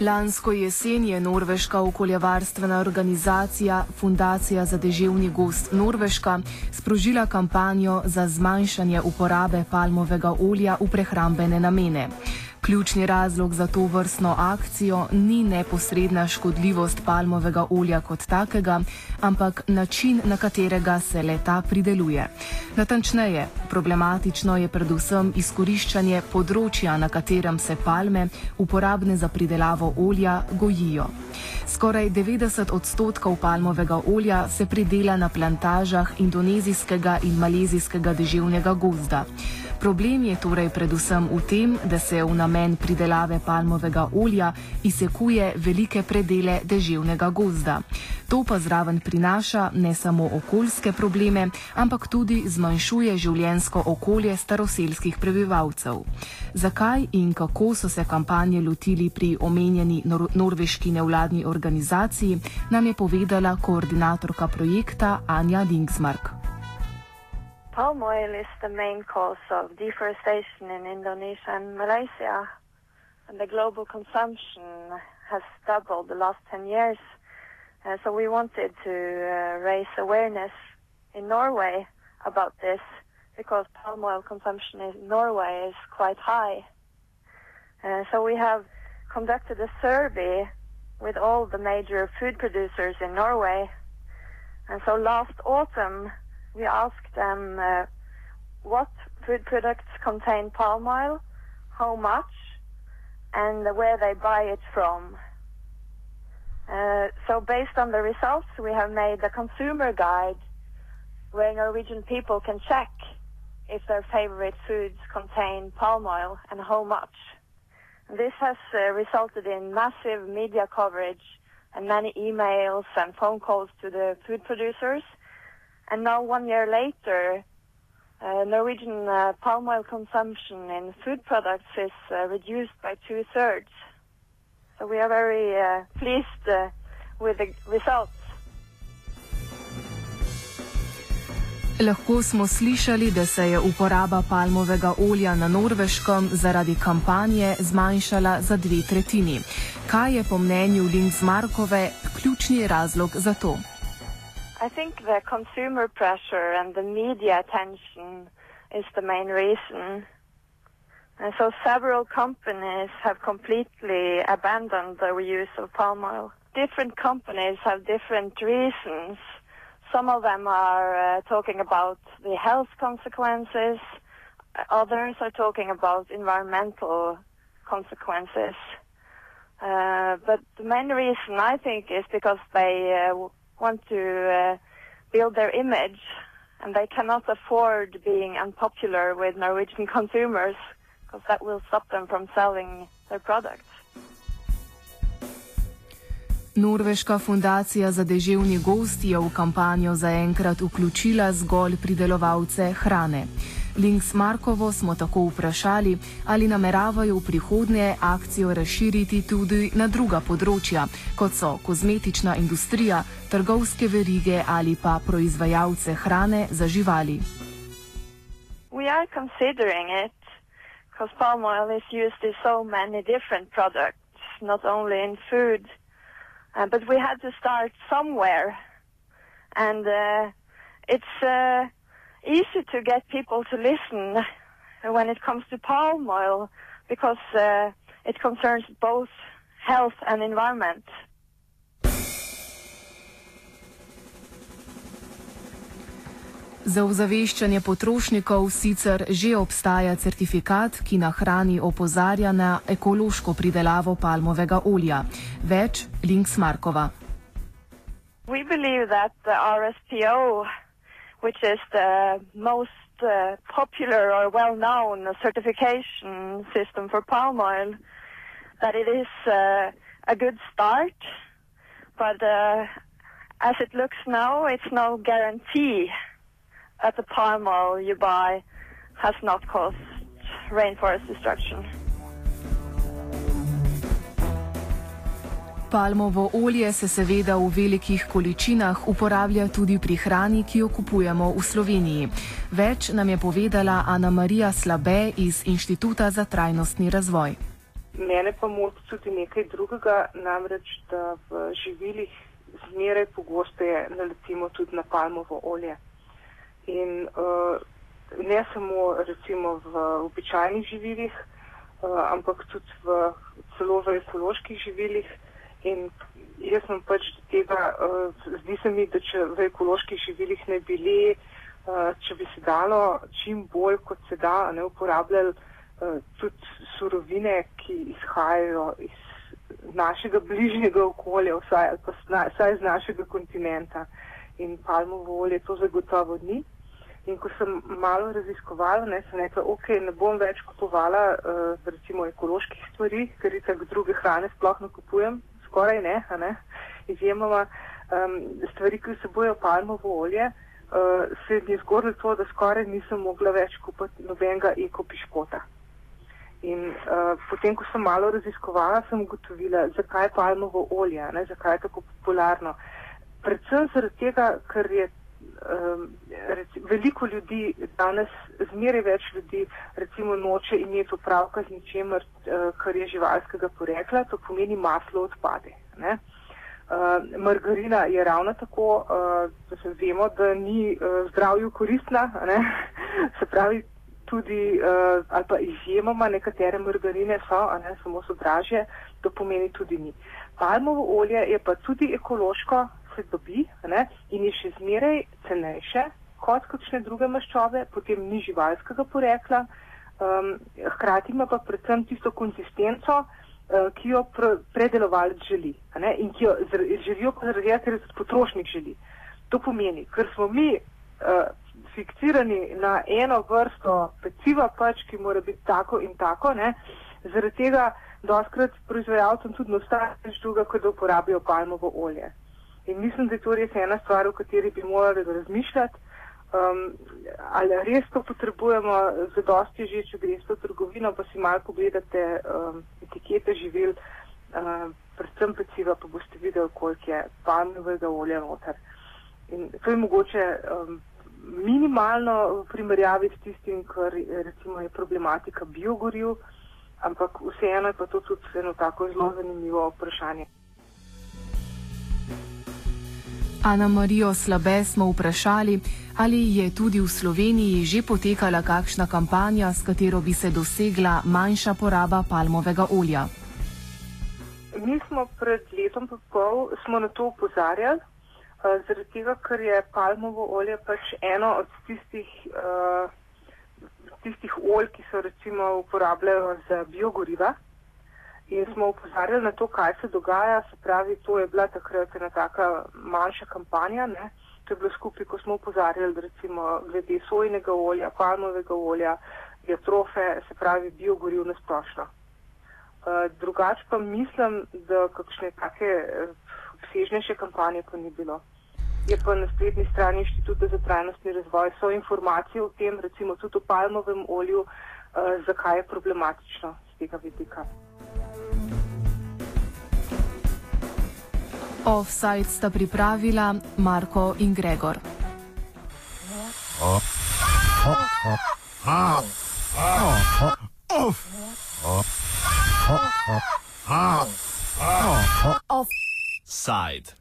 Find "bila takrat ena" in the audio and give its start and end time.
481.26-482.10